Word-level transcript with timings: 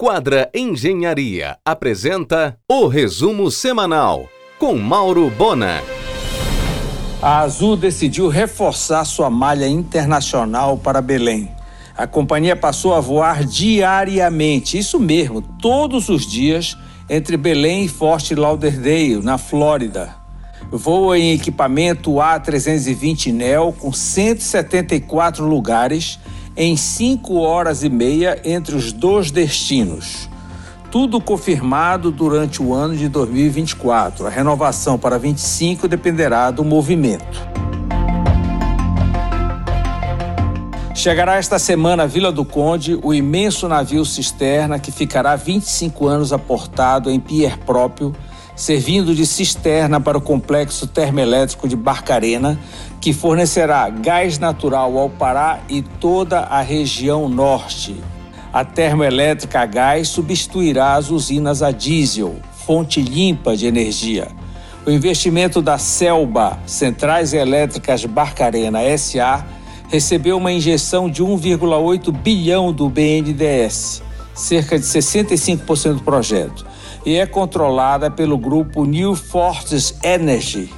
Quadra 0.00 0.48
Engenharia 0.54 1.58
apresenta 1.64 2.56
o 2.70 2.86
resumo 2.86 3.50
semanal 3.50 4.28
com 4.56 4.76
Mauro 4.76 5.28
Bona. 5.28 5.82
A 7.20 7.40
Azul 7.40 7.76
decidiu 7.76 8.28
reforçar 8.28 9.04
sua 9.04 9.28
malha 9.28 9.66
internacional 9.66 10.78
para 10.78 11.02
Belém. 11.02 11.50
A 11.96 12.06
companhia 12.06 12.54
passou 12.54 12.94
a 12.94 13.00
voar 13.00 13.42
diariamente, 13.42 14.78
isso 14.78 15.00
mesmo, 15.00 15.42
todos 15.42 16.08
os 16.08 16.24
dias, 16.24 16.78
entre 17.10 17.36
Belém 17.36 17.86
e 17.86 17.88
Fort 17.88 18.30
Lauderdale, 18.30 19.20
na 19.20 19.36
Flórida. 19.36 20.14
Voa 20.70 21.18
em 21.18 21.32
equipamento 21.32 22.12
A320 22.12 23.32
NEO 23.32 23.72
com 23.72 23.92
174 23.92 25.44
lugares 25.44 26.20
em 26.58 26.76
5 26.76 27.36
horas 27.36 27.84
e 27.84 27.88
meia 27.88 28.40
entre 28.44 28.74
os 28.74 28.92
dois 28.92 29.30
destinos. 29.30 30.28
Tudo 30.90 31.20
confirmado 31.20 32.10
durante 32.10 32.60
o 32.60 32.74
ano 32.74 32.96
de 32.96 33.08
2024. 33.08 34.26
A 34.26 34.30
renovação 34.30 34.98
para 34.98 35.16
25 35.20 35.86
dependerá 35.86 36.50
do 36.50 36.64
movimento. 36.64 37.46
Chegará 40.96 41.36
esta 41.36 41.60
semana 41.60 42.02
à 42.02 42.06
Vila 42.06 42.32
do 42.32 42.44
Conde 42.44 42.98
o 43.04 43.14
imenso 43.14 43.68
navio 43.68 44.04
cisterna 44.04 44.80
que 44.80 44.90
ficará 44.90 45.36
25 45.36 46.08
anos 46.08 46.32
aportado 46.32 47.08
em 47.08 47.20
pier 47.20 47.56
próprio 47.58 48.12
servindo 48.58 49.14
de 49.14 49.24
cisterna 49.24 50.00
para 50.00 50.18
o 50.18 50.20
complexo 50.20 50.88
termoelétrico 50.88 51.68
de 51.68 51.76
Barcarena, 51.76 52.58
que 53.08 53.12
fornecerá 53.14 53.88
gás 53.88 54.38
natural 54.38 54.98
ao 54.98 55.08
Pará 55.08 55.60
e 55.66 55.80
toda 55.80 56.40
a 56.40 56.60
região 56.60 57.26
norte. 57.26 57.96
A 58.52 58.66
termoelétrica 58.66 59.60
a 59.60 59.64
gás 59.64 60.08
substituirá 60.08 60.92
as 60.92 61.10
usinas 61.10 61.62
a 61.62 61.70
diesel, 61.70 62.36
fonte 62.66 63.00
limpa 63.00 63.56
de 63.56 63.66
energia. 63.66 64.28
O 64.84 64.90
investimento 64.90 65.62
da 65.62 65.78
Selba, 65.78 66.58
Centrais 66.66 67.32
Elétricas 67.32 68.04
Barcarena 68.04 68.80
SA, 68.98 69.42
recebeu 69.88 70.36
uma 70.36 70.52
injeção 70.52 71.08
de 71.08 71.24
1,8 71.24 72.12
bilhão 72.12 72.74
do 72.74 72.90
BNDES, 72.90 74.02
cerca 74.34 74.78
de 74.78 74.84
65% 74.84 75.94
do 75.94 76.02
projeto 76.02 76.66
e 77.06 77.16
é 77.16 77.24
controlada 77.24 78.10
pelo 78.10 78.36
grupo 78.36 78.84
New 78.84 79.14
Forces 79.14 79.94
Energy. 80.04 80.68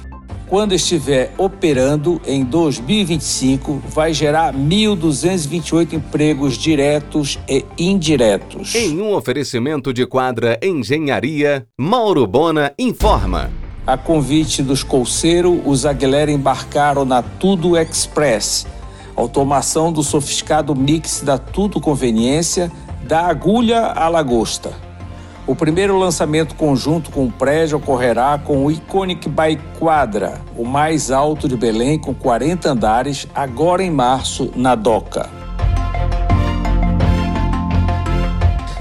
Quando 0.51 0.73
estiver 0.73 1.33
operando 1.37 2.21
em 2.27 2.43
2025, 2.43 3.81
vai 3.87 4.13
gerar 4.13 4.53
1.228 4.53 5.93
empregos 5.93 6.57
diretos 6.57 7.39
e 7.47 7.63
indiretos. 7.77 8.75
Em 8.75 8.99
um 8.99 9.13
oferecimento 9.13 9.93
de 9.93 10.05
quadra 10.05 10.59
Engenharia, 10.61 11.65
Mauro 11.79 12.27
Bona 12.27 12.73
informa. 12.77 13.49
A 13.87 13.95
convite 13.95 14.61
dos 14.61 14.83
Colseiro, 14.83 15.61
os 15.65 15.85
Aguilera 15.85 16.29
embarcaram 16.29 17.05
na 17.05 17.21
Tudo 17.21 17.77
Express, 17.77 18.67
automação 19.15 19.89
do 19.89 20.03
sofisticado 20.03 20.75
mix 20.75 21.21
da 21.21 21.37
Tudo 21.37 21.79
Conveniência, 21.79 22.69
da 23.07 23.21
agulha 23.21 23.85
à 23.85 24.09
lagosta. 24.09 24.90
O 25.47 25.55
primeiro 25.55 25.97
lançamento 25.97 26.55
conjunto 26.55 27.09
com 27.09 27.25
o 27.25 27.31
prédio 27.31 27.77
ocorrerá 27.77 28.37
com 28.37 28.65
o 28.65 28.71
Iconic 28.71 29.27
by 29.27 29.59
Quadra, 29.79 30.39
o 30.55 30.63
mais 30.63 31.09
alto 31.09 31.47
de 31.49 31.57
Belém, 31.57 31.97
com 31.97 32.13
40 32.13 32.69
andares, 32.69 33.27
agora 33.33 33.83
em 33.83 33.89
março, 33.89 34.51
na 34.55 34.75
DOCA. 34.75 35.29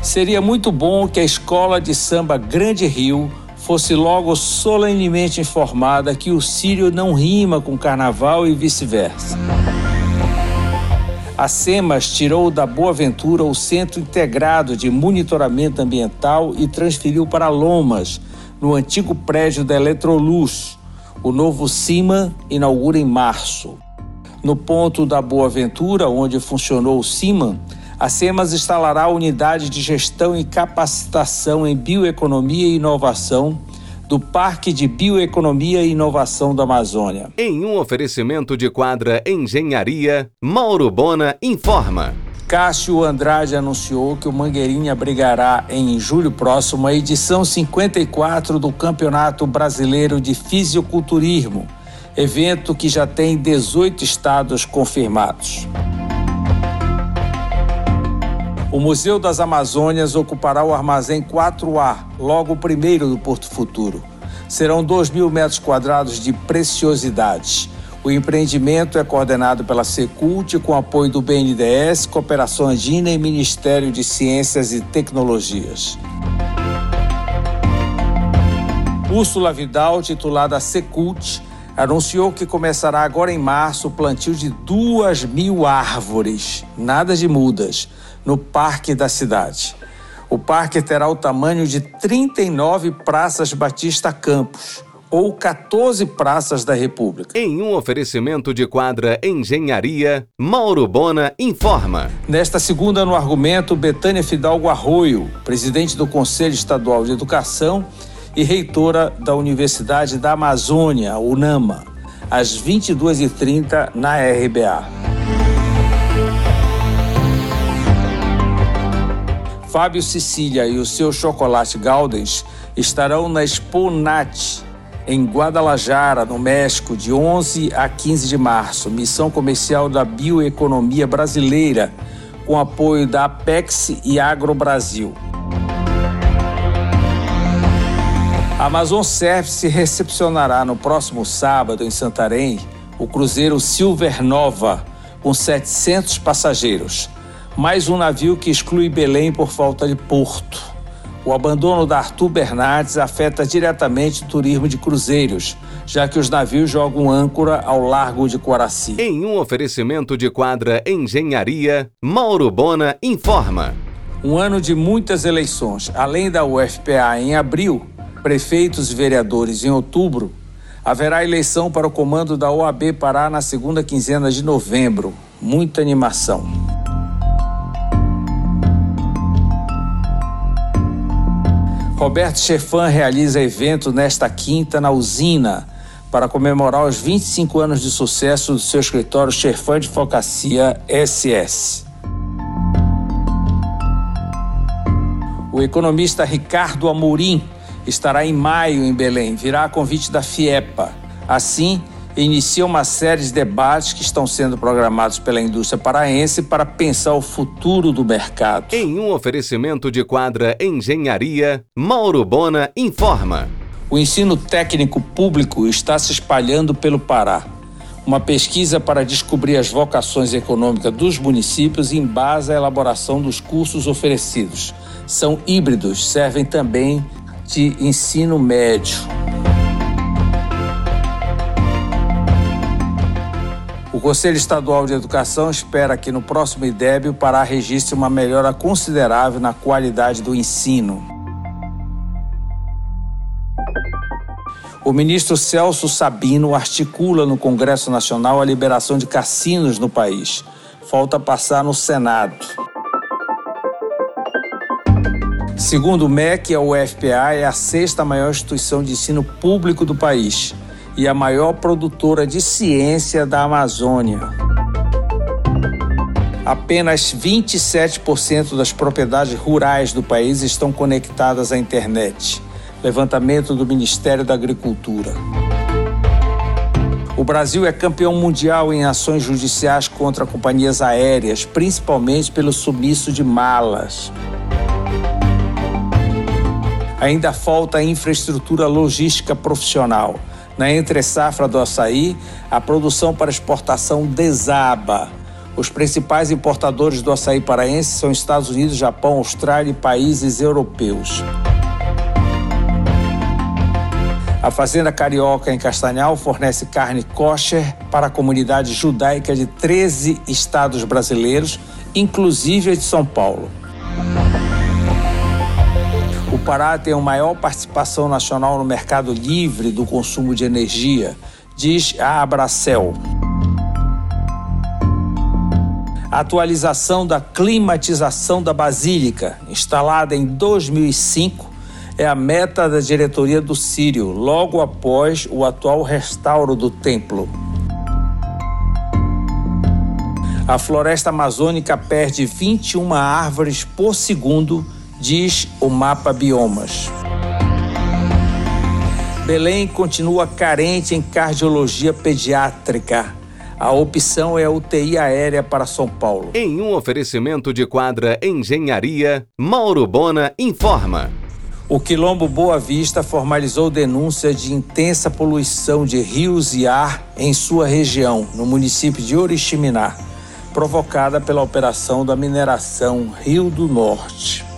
Seria 0.03 0.41
muito 0.41 0.71
bom 0.71 1.09
que 1.09 1.21
a 1.21 1.25
escola 1.25 1.81
de 1.81 1.95
samba 1.95 2.37
Grande 2.37 2.87
Rio 2.87 3.31
fosse 3.57 3.95
logo 3.95 4.35
solenemente 4.37 5.41
informada 5.41 6.15
que 6.15 6.31
o 6.31 6.41
Sírio 6.41 6.91
não 6.91 7.15
rima 7.15 7.61
com 7.61 7.77
carnaval 7.79 8.47
e 8.47 8.55
vice-versa. 8.55 9.39
A 11.41 11.49
SEMAS 11.49 12.13
tirou 12.13 12.51
da 12.51 12.67
Boa 12.67 12.93
Ventura 12.93 13.43
o 13.43 13.55
Centro 13.55 13.99
Integrado 13.99 14.77
de 14.77 14.91
Monitoramento 14.91 15.81
Ambiental 15.81 16.53
e 16.55 16.69
transferiu 16.69 17.27
para 17.27 17.49
Lomas, 17.49 18.21
no 18.61 18.75
antigo 18.75 19.15
prédio 19.15 19.65
da 19.65 19.75
Eletroluz. 19.75 20.79
O 21.23 21.33
novo 21.33 21.67
CIMA 21.67 22.31
inaugura 22.51 22.99
em 22.99 23.07
março. 23.07 23.79
No 24.45 24.55
ponto 24.55 25.07
da 25.07 25.23
Boa 25.23 25.49
Ventura, 25.49 26.11
onde 26.11 26.39
funcionou 26.39 26.99
o 26.99 27.03
CIMA, 27.03 27.59
a 27.99 28.11
SEMAS 28.11 28.53
instalará 28.53 29.05
a 29.05 29.09
unidade 29.09 29.71
de 29.71 29.81
gestão 29.81 30.37
e 30.37 30.45
capacitação 30.45 31.67
em 31.67 31.75
bioeconomia 31.75 32.67
e 32.67 32.77
inovação 32.77 33.59
do 34.11 34.19
Parque 34.19 34.73
de 34.73 34.89
Bioeconomia 34.89 35.85
e 35.85 35.91
Inovação 35.91 36.53
da 36.53 36.65
Amazônia. 36.65 37.31
Em 37.39 37.65
um 37.65 37.79
oferecimento 37.79 38.57
de 38.57 38.69
quadra 38.69 39.23
Engenharia, 39.25 40.29
Mauro 40.43 40.91
Bona 40.91 41.37
informa. 41.41 42.13
Cássio 42.49 43.05
Andrade 43.05 43.55
anunciou 43.55 44.17
que 44.17 44.27
o 44.27 44.33
Mangueirinha 44.33 44.91
abrigará 44.91 45.65
em 45.69 45.97
julho 46.01 46.33
próximo 46.33 46.89
a 46.89 46.93
edição 46.93 47.45
54 47.45 48.59
do 48.59 48.73
Campeonato 48.73 49.47
Brasileiro 49.47 50.21
de 50.21 50.35
Fisiculturismo, 50.35 51.69
evento 52.17 52.75
que 52.75 52.89
já 52.89 53.07
tem 53.07 53.37
18 53.37 54.03
estados 54.03 54.65
confirmados. 54.65 55.69
O 58.73 58.79
Museu 58.79 59.19
das 59.19 59.41
Amazônias 59.41 60.15
ocupará 60.15 60.63
o 60.63 60.73
armazém 60.73 61.21
4A, 61.21 62.05
logo 62.17 62.53
o 62.53 62.57
primeiro 62.57 63.09
do 63.09 63.19
Porto 63.19 63.51
Futuro. 63.51 64.01
Serão 64.49 64.85
2 64.85 65.11
mil 65.11 65.29
metros 65.29 65.59
quadrados 65.59 66.21
de 66.21 66.33
preciosidades. 66.33 67.69
O 68.05 68.13
empreendimento 68.13 68.97
é 68.97 69.03
coordenado 69.03 69.65
pela 69.65 69.83
Secult 69.83 70.57
com 70.61 70.77
apoio 70.77 71.11
do 71.11 71.21
BNDES, 71.21 72.07
Cooperação 72.07 72.69
Andina 72.69 73.11
e 73.11 73.19
Ministério 73.19 73.91
de 73.91 74.05
Ciências 74.05 74.73
e 74.73 74.81
Tecnologias. 74.81 75.99
Úrsula 79.13 79.53
Vidal, 79.53 80.01
titulada 80.01 80.61
Secult, 80.61 81.43
anunciou 81.77 82.33
que 82.33 82.47
começará 82.47 83.03
agora 83.03 83.33
em 83.33 83.39
março 83.39 83.89
o 83.89 83.91
plantio 83.91 84.35
de 84.35 84.51
duas 84.51 85.25
mil 85.25 85.67
árvores, 85.67 86.65
nada 86.77 87.17
de 87.17 87.29
mudas, 87.29 87.89
no 88.25 88.37
parque 88.37 88.95
da 88.95 89.09
cidade. 89.09 89.75
O 90.29 90.39
parque 90.39 90.81
terá 90.81 91.09
o 91.09 91.17
tamanho 91.17 91.67
de 91.67 91.81
39 91.81 92.93
praças 92.93 93.53
Batista 93.53 94.13
Campos, 94.13 94.85
ou 95.11 95.33
14 95.33 96.07
praças 96.07 96.65
da 96.65 96.73
República. 96.73 97.37
Em 97.37 97.61
um 97.61 97.75
oferecimento 97.75 98.55
de 98.55 98.67
quadra 98.67 99.19
Engenharia, 99.25 100.27
Mauro 100.39 100.87
Bona 100.87 101.35
informa. 101.37 102.09
Nesta 102.29 102.61
segunda 102.61 103.05
no 103.05 103.17
argumento, 103.17 103.75
Betânia 103.75 104.23
Fidalgo 104.23 104.69
Arroio, 104.69 105.29
presidente 105.45 105.97
do 105.97 106.07
Conselho 106.07 106.55
Estadual 106.55 107.05
de 107.05 107.11
Educação 107.11 107.85
e 108.37 108.43
reitora 108.43 109.13
da 109.19 109.35
Universidade 109.35 110.19
da 110.19 110.33
Amazônia, 110.33 111.19
UNAMA, 111.19 111.85
às 112.31 112.61
22h30 112.63 113.91
na 113.95 114.17
RBA. 114.17 115.01
Fábio 119.71 120.03
Sicília 120.03 120.67
e 120.67 120.79
o 120.79 120.87
seu 120.87 121.13
chocolate 121.13 121.79
Galdens 121.79 122.45
estarão 122.77 123.29
na 123.29 123.45
Expo 123.45 123.89
Nat, 123.91 124.63
em 125.07 125.25
Guadalajara, 125.25 126.25
no 126.25 126.39
México, 126.39 126.97
de 126.97 127.13
11 127.13 127.73
a 127.75 127.89
15 127.89 128.29
de 128.29 128.37
março, 128.37 128.91
missão 128.91 129.31
comercial 129.31 129.89
da 129.89 130.05
bioeconomia 130.05 131.07
brasileira, 131.07 131.93
com 132.47 132.59
apoio 132.59 133.07
da 133.07 133.25
Apex 133.25 133.93
e 134.05 134.19
Agro 134.19 134.55
Brasil. 134.55 135.15
A 138.61 138.67
Amazon 138.67 139.03
Service 139.03 139.67
recepcionará 139.67 140.67
no 140.67 140.77
próximo 140.77 141.25
sábado, 141.25 141.83
em 141.83 141.91
Santarém, 141.91 142.61
o 142.99 143.07
cruzeiro 143.07 143.59
Silver 143.59 144.23
Nova, 144.23 144.85
com 145.23 145.33
700 145.33 146.19
passageiros 146.19 147.09
mais 147.57 147.89
um 147.89 147.97
navio 147.97 148.37
que 148.37 148.51
exclui 148.51 148.89
Belém 148.89 149.33
por 149.33 149.51
falta 149.51 149.87
de 149.89 149.97
porto. 149.97 150.63
O 151.25 151.33
abandono 151.33 151.87
da 151.87 151.99
Arthur 151.99 152.29
Bernardes 152.29 152.97
afeta 152.97 153.45
diretamente 153.45 154.25
o 154.25 154.27
turismo 154.27 154.67
de 154.67 154.79
cruzeiros, 154.79 155.57
já 155.85 156.09
que 156.09 156.19
os 156.19 156.31
navios 156.31 156.71
jogam 156.71 157.11
âncora 157.11 157.61
ao 157.61 157.87
largo 157.87 158.29
de 158.29 158.39
Coraci. 158.39 158.97
Em 158.99 159.25
um 159.25 159.39
oferecimento 159.39 160.17
de 160.17 160.31
quadra 160.31 160.83
Engenharia, 160.87 161.91
Mauro 162.03 162.51
Bona 162.51 162.97
informa. 163.03 163.75
Um 164.23 164.37
ano 164.37 164.61
de 164.61 164.75
muitas 164.75 165.25
eleições. 165.25 165.91
Além 165.95 166.31
da 166.31 166.45
UFPA 166.45 167.19
em 167.19 167.35
abril, 167.35 167.87
prefeitos 168.23 168.93
e 168.93 168.95
vereadores 168.95 169.65
em 169.65 169.71
outubro, 169.71 170.33
haverá 170.85 171.25
eleição 171.25 171.71
para 171.71 171.87
o 171.87 171.91
comando 171.91 172.37
da 172.37 172.51
OAB 172.51 172.93
Pará 172.99 173.29
na 173.29 173.41
segunda 173.41 173.83
quinzena 173.83 174.31
de 174.31 174.43
novembro. 174.43 175.13
Muita 175.41 175.81
animação. 175.81 176.47
Roberto 181.97 182.39
Chefan 182.39 182.89
realiza 182.89 183.41
evento 183.43 183.93
nesta 183.93 184.29
quinta 184.29 184.81
na 184.81 184.91
usina 184.91 185.69
para 186.11 186.29
comemorar 186.29 186.85
os 186.87 186.99
25 186.99 187.61
anos 187.61 187.83
de 187.83 187.91
sucesso 187.91 188.55
do 188.55 188.59
seu 188.59 188.81
escritório 188.81 189.31
Chefan 189.31 189.79
de 189.79 189.89
Focacia 189.89 190.81
SS. 190.89 191.85
O 195.53 195.61
economista 195.61 196.25
Ricardo 196.25 196.89
Amorim 196.89 197.43
estará 197.87 198.25
em 198.25 198.33
maio 198.33 198.85
em 198.85 198.95
Belém, 198.95 199.35
virá 199.35 199.65
a 199.65 199.69
convite 199.69 200.11
da 200.11 200.23
FIEPA. 200.23 200.93
Assim, 201.27 201.81
inicia 202.17 202.67
uma 202.67 202.85
série 202.85 203.23
de 203.23 203.33
debates 203.33 203.93
que 203.93 204.03
estão 204.03 204.27
sendo 204.27 204.59
programados 204.59 205.19
pela 205.19 205.41
indústria 205.41 205.79
paraense 205.79 206.43
para 206.43 206.67
pensar 206.67 207.15
o 207.15 207.21
futuro 207.21 207.93
do 207.93 208.05
mercado. 208.05 208.73
Em 208.73 208.99
um 208.99 209.13
oferecimento 209.13 209.91
de 209.91 210.05
quadra 210.05 210.57
Engenharia, 210.61 211.65
Mauro 211.77 212.25
Bona 212.25 212.71
informa. 212.77 213.49
O 213.89 213.99
ensino 213.99 214.37
técnico 214.37 215.01
público 215.01 215.67
está 215.67 215.99
se 215.99 216.13
espalhando 216.13 216.75
pelo 216.75 216.99
Pará. 216.99 217.45
Uma 218.07 218.19
pesquisa 218.19 218.81
para 218.81 219.05
descobrir 219.05 219.57
as 219.57 219.69
vocações 219.69 220.33
econômicas 220.33 220.93
dos 220.93 221.19
municípios 221.19 221.93
embasa 221.93 222.53
a 222.53 222.57
elaboração 222.57 223.21
dos 223.21 223.41
cursos 223.41 223.87
oferecidos. 223.87 224.75
São 225.07 225.39
híbridos, 225.47 226.09
servem 226.09 226.45
também 226.45 227.05
de 227.51 227.77
ensino 227.81 228.39
médio. 228.39 228.97
O 233.93 234.01
Conselho 234.01 234.37
Estadual 234.37 234.87
de 234.87 234.95
Educação 234.95 235.51
espera 235.51 235.97
que 235.97 236.13
no 236.13 236.23
próximo 236.23 236.65
IDEB 236.65 237.09
o 237.09 237.15
Pará 237.15 237.43
registre 237.43 237.95
uma 237.95 238.09
melhora 238.09 238.55
considerável 238.55 239.41
na 239.41 239.53
qualidade 239.53 240.23
do 240.23 240.33
ensino. 240.33 241.05
O 244.85 244.93
ministro 244.93 245.37
Celso 245.37 245.89
Sabino 245.89 246.55
articula 246.55 247.27
no 247.27 247.37
Congresso 247.37 247.91
Nacional 247.91 248.41
a 248.41 248.45
liberação 248.45 248.97
de 248.97 249.07
cassinos 249.07 249.79
no 249.79 249.89
país. 249.89 250.45
Falta 250.89 251.19
passar 251.19 251.65
no 251.65 251.75
Senado. 251.75 252.70
Segundo 255.61 256.07
o 256.07 256.09
MEC, 256.09 256.55
a 256.55 256.61
UFPA 256.61 257.35
é 257.35 257.45
a 257.45 257.53
sexta 257.53 258.03
maior 258.03 258.31
instituição 258.31 258.83
de 258.83 258.93
ensino 258.93 259.23
público 259.23 259.85
do 259.85 259.95
país 259.95 260.55
e 260.97 261.07
a 261.07 261.13
maior 261.13 261.53
produtora 261.53 262.27
de 262.27 262.41
ciência 262.41 263.27
da 263.27 263.43
Amazônia. 263.43 264.21
Apenas 266.47 267.15
27% 267.15 268.57
das 268.57 268.73
propriedades 268.73 269.35
rurais 269.35 269.93
do 269.93 270.03
país 270.03 270.41
estão 270.41 270.73
conectadas 270.73 271.53
à 271.53 271.59
internet. 271.59 272.41
Levantamento 272.83 273.55
do 273.55 273.67
Ministério 273.67 274.25
da 274.25 274.33
Agricultura. 274.33 275.13
O 277.19 277.23
Brasil 277.23 277.67
é 277.67 277.71
campeão 277.71 278.15
mundial 278.15 278.73
em 278.73 278.87
ações 278.87 279.23
judiciais 279.23 279.89
contra 279.89 280.25
companhias 280.25 280.81
aéreas, 280.81 281.45
principalmente 281.45 282.33
pelo 282.33 282.51
sumiço 282.51 283.13
de 283.13 283.23
malas. 283.23 284.11
Ainda 287.01 287.33
falta 287.33 287.83
infraestrutura 287.83 288.67
logística 288.67 289.35
profissional. 289.35 290.17
Na 290.59 290.71
entre-safra 290.71 291.49
do 291.49 291.59
açaí, 291.59 292.15
a 292.51 292.61
produção 292.61 293.15
para 293.15 293.31
exportação 293.31 294.05
desaba. 294.05 295.09
Os 295.57 295.71
principais 295.71 296.31
importadores 296.31 297.01
do 297.01 297.11
açaí 297.11 297.41
paraense 297.41 297.99
são 297.99 298.11
Estados 298.11 298.51
Unidos, 298.51 298.77
Japão, 298.77 299.15
Austrália 299.15 299.71
e 299.71 299.75
países 299.75 300.43
europeus. 300.43 301.25
A 304.43 304.51
Fazenda 304.51 304.93
Carioca 304.93 305.53
em 305.53 305.59
Castanhal 305.59 306.17
fornece 306.17 306.67
carne 306.67 307.03
kosher 307.03 307.77
para 307.91 308.09
a 308.09 308.11
comunidade 308.11 308.75
judaica 308.75 309.35
de 309.35 309.47
13 309.47 310.21
estados 310.29 310.85
brasileiros, 310.85 311.59
inclusive 311.95 312.73
a 312.73 312.75
de 312.75 312.83
São 312.83 313.05
Paulo. 313.05 313.51
Pará 316.45 316.79
tem 316.79 316.95
a 316.95 316.97
maior 316.97 317.37
participação 317.37 318.09
nacional 318.09 318.59
no 318.59 318.65
mercado 318.65 319.13
livre 319.13 319.71
do 319.71 319.85
consumo 319.85 320.35
de 320.35 320.45
energia, 320.45 321.17
diz 321.55 321.95
a 321.99 322.23
Abracel. 322.23 322.95
A 326.11 326.21
atualização 326.21 327.07
da 327.07 327.21
climatização 327.21 328.43
da 328.43 328.55
Basílica, 328.55 329.39
instalada 329.49 330.17
em 330.17 330.25
2005, 330.27 331.49
é 331.99 332.07
a 332.07 332.15
meta 332.15 332.69
da 332.69 332.81
diretoria 332.81 333.41
do 333.41 333.55
Sírio, 333.55 334.11
logo 334.11 334.61
após 334.61 335.29
o 335.31 335.45
atual 335.45 335.83
restauro 335.83 336.57
do 336.57 336.71
templo. 336.71 337.29
A 340.49 340.59
floresta 340.59 341.11
amazônica 341.11 341.77
perde 341.77 342.25
21 342.25 342.93
árvores 342.95 343.63
por 343.63 343.95
segundo 343.95 344.67
diz 345.01 345.49
o 345.61 345.69
mapa 345.69 346.13
Biomas. 346.13 346.91
Belém 349.25 349.67
continua 349.67 350.27
carente 350.27 350.95
em 350.95 351.01
cardiologia 351.01 351.93
pediátrica. 351.93 353.15
A 353.59 353.71
opção 353.73 354.39
é 354.39 354.45
a 354.45 354.51
UTI 354.51 354.99
aérea 354.99 355.43
para 355.43 355.67
São 355.67 355.89
Paulo. 355.89 356.31
Em 356.35 356.61
um 356.61 356.75
oferecimento 356.75 357.53
de 357.53 357.67
quadra 357.67 358.19
Engenharia, 358.23 359.27
Mauro 359.39 359.87
Bona 359.87 360.33
informa. 360.39 361.11
O 361.69 361.79
Quilombo 361.79 362.27
Boa 362.27 362.59
Vista 362.59 363.03
formalizou 363.03 363.71
denúncia 363.71 364.35
de 364.35 364.53
intensa 364.53 365.09
poluição 365.09 365.85
de 365.85 366.01
rios 366.01 366.55
e 366.55 366.67
ar 366.67 367.13
em 367.17 367.33
sua 367.33 367.67
região, 367.67 368.27
no 368.35 368.45
município 368.45 369.01
de 369.01 369.17
Oriximiná, 369.17 369.97
provocada 370.53 371.21
pela 371.21 371.43
operação 371.43 372.05
da 372.05 372.17
mineração 372.17 373.15
Rio 373.23 373.51
do 373.51 373.69
Norte. 373.69 374.50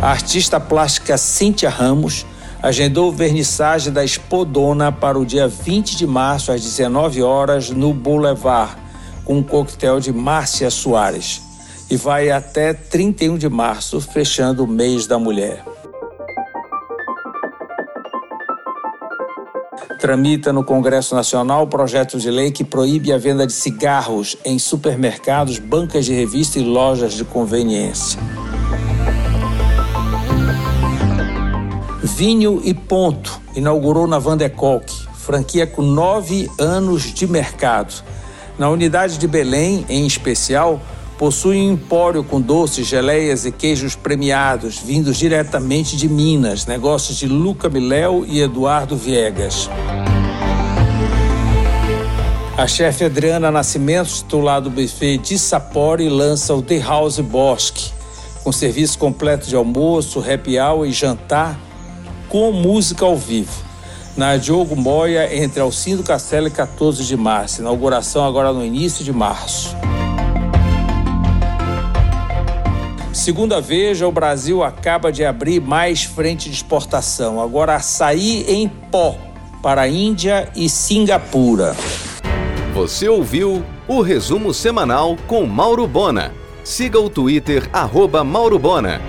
A 0.00 0.10
artista 0.10 0.60
plástica 0.60 1.18
Cíntia 1.18 1.68
Ramos 1.68 2.24
agendou 2.62 3.10
vernissagem 3.10 3.92
da 3.92 4.04
Expodona 4.04 4.92
para 4.92 5.18
o 5.18 5.26
dia 5.26 5.48
20 5.48 5.96
de 5.96 6.06
março 6.06 6.52
às 6.52 6.62
19 6.62 7.20
horas 7.20 7.70
no 7.70 7.92
Boulevard, 7.92 8.76
com 9.24 9.38
um 9.38 9.42
coquetel 9.42 9.98
de 9.98 10.12
Márcia 10.12 10.70
Soares. 10.70 11.42
E 11.90 11.96
vai 11.96 12.30
até 12.30 12.72
31 12.72 13.36
de 13.38 13.48
março, 13.48 14.00
fechando 14.00 14.62
o 14.62 14.68
mês 14.68 15.08
da 15.08 15.18
mulher. 15.18 15.64
Tramita 19.98 20.52
no 20.52 20.62
Congresso 20.62 21.16
Nacional 21.16 21.64
o 21.64 21.66
projeto 21.66 22.20
de 22.20 22.30
lei 22.30 22.52
que 22.52 22.62
proíbe 22.62 23.12
a 23.12 23.18
venda 23.18 23.44
de 23.44 23.52
cigarros 23.52 24.36
em 24.44 24.60
supermercados, 24.60 25.58
bancas 25.58 26.04
de 26.04 26.14
revista 26.14 26.56
e 26.60 26.62
lojas 26.62 27.14
de 27.14 27.24
conveniência. 27.24 28.37
Vinho 32.16 32.60
e 32.64 32.74
Ponto 32.74 33.40
inaugurou 33.54 34.06
na 34.06 34.18
Van 34.18 34.36
de 34.36 34.48
Kolk, 34.48 34.92
franquia 35.14 35.66
com 35.66 35.82
nove 35.82 36.50
anos 36.58 37.12
de 37.14 37.26
mercado. 37.26 38.02
Na 38.58 38.68
unidade 38.70 39.18
de 39.18 39.28
Belém, 39.28 39.84
em 39.88 40.06
especial, 40.06 40.80
possui 41.16 41.58
um 41.58 41.72
empório 41.74 42.24
com 42.24 42.40
doces, 42.40 42.86
geleias 42.86 43.44
e 43.44 43.52
queijos 43.52 43.94
premiados, 43.94 44.78
vindos 44.78 45.16
diretamente 45.16 45.96
de 45.96 46.08
Minas, 46.08 46.66
negócios 46.66 47.18
de 47.18 47.28
Luca 47.28 47.68
Miléu 47.68 48.24
e 48.26 48.40
Eduardo 48.40 48.96
Viegas. 48.96 49.70
A 52.56 52.66
chefe 52.66 53.04
Adriana 53.04 53.50
Nascimento, 53.50 54.08
titular 54.08 54.60
do 54.60 54.70
buffet 54.70 55.18
de 55.18 55.38
Sapori, 55.38 56.08
lança 56.08 56.52
o 56.54 56.62
The 56.62 56.78
House 56.78 57.20
Bosque, 57.20 57.92
com 58.42 58.50
serviço 58.50 58.98
completo 58.98 59.46
de 59.46 59.54
almoço, 59.54 60.18
happy 60.18 60.58
hour 60.58 60.84
e 60.84 60.90
jantar 60.90 61.67
com 62.28 62.52
música 62.52 63.04
ao 63.04 63.16
vivo. 63.16 63.62
Na 64.16 64.36
Diogo 64.36 64.74
Moia, 64.74 65.34
entre 65.34 65.60
Alcindo 65.60 66.02
Castelo 66.02 66.48
e 66.48 66.50
14 66.50 67.04
de 67.04 67.16
março. 67.16 67.60
Inauguração 67.60 68.24
agora 68.24 68.52
no 68.52 68.64
início 68.64 69.04
de 69.04 69.12
março. 69.12 69.76
Segunda 73.12 73.60
Veja, 73.60 74.06
o 74.06 74.12
Brasil 74.12 74.62
acaba 74.62 75.12
de 75.12 75.24
abrir 75.24 75.60
mais 75.60 76.04
frente 76.04 76.48
de 76.48 76.54
exportação. 76.54 77.40
Agora 77.40 77.76
açaí 77.76 78.44
em 78.48 78.68
pó 78.68 79.16
para 79.62 79.82
a 79.82 79.88
Índia 79.88 80.48
e 80.54 80.68
Singapura. 80.68 81.76
Você 82.74 83.08
ouviu 83.08 83.64
o 83.86 84.00
resumo 84.00 84.54
semanal 84.54 85.16
com 85.26 85.44
Mauro 85.46 85.86
Bona. 85.86 86.32
Siga 86.62 87.00
o 87.00 87.10
Twitter, 87.10 87.68
arroba 87.72 88.22
Mauro 88.22 88.58
Bona. 88.58 89.00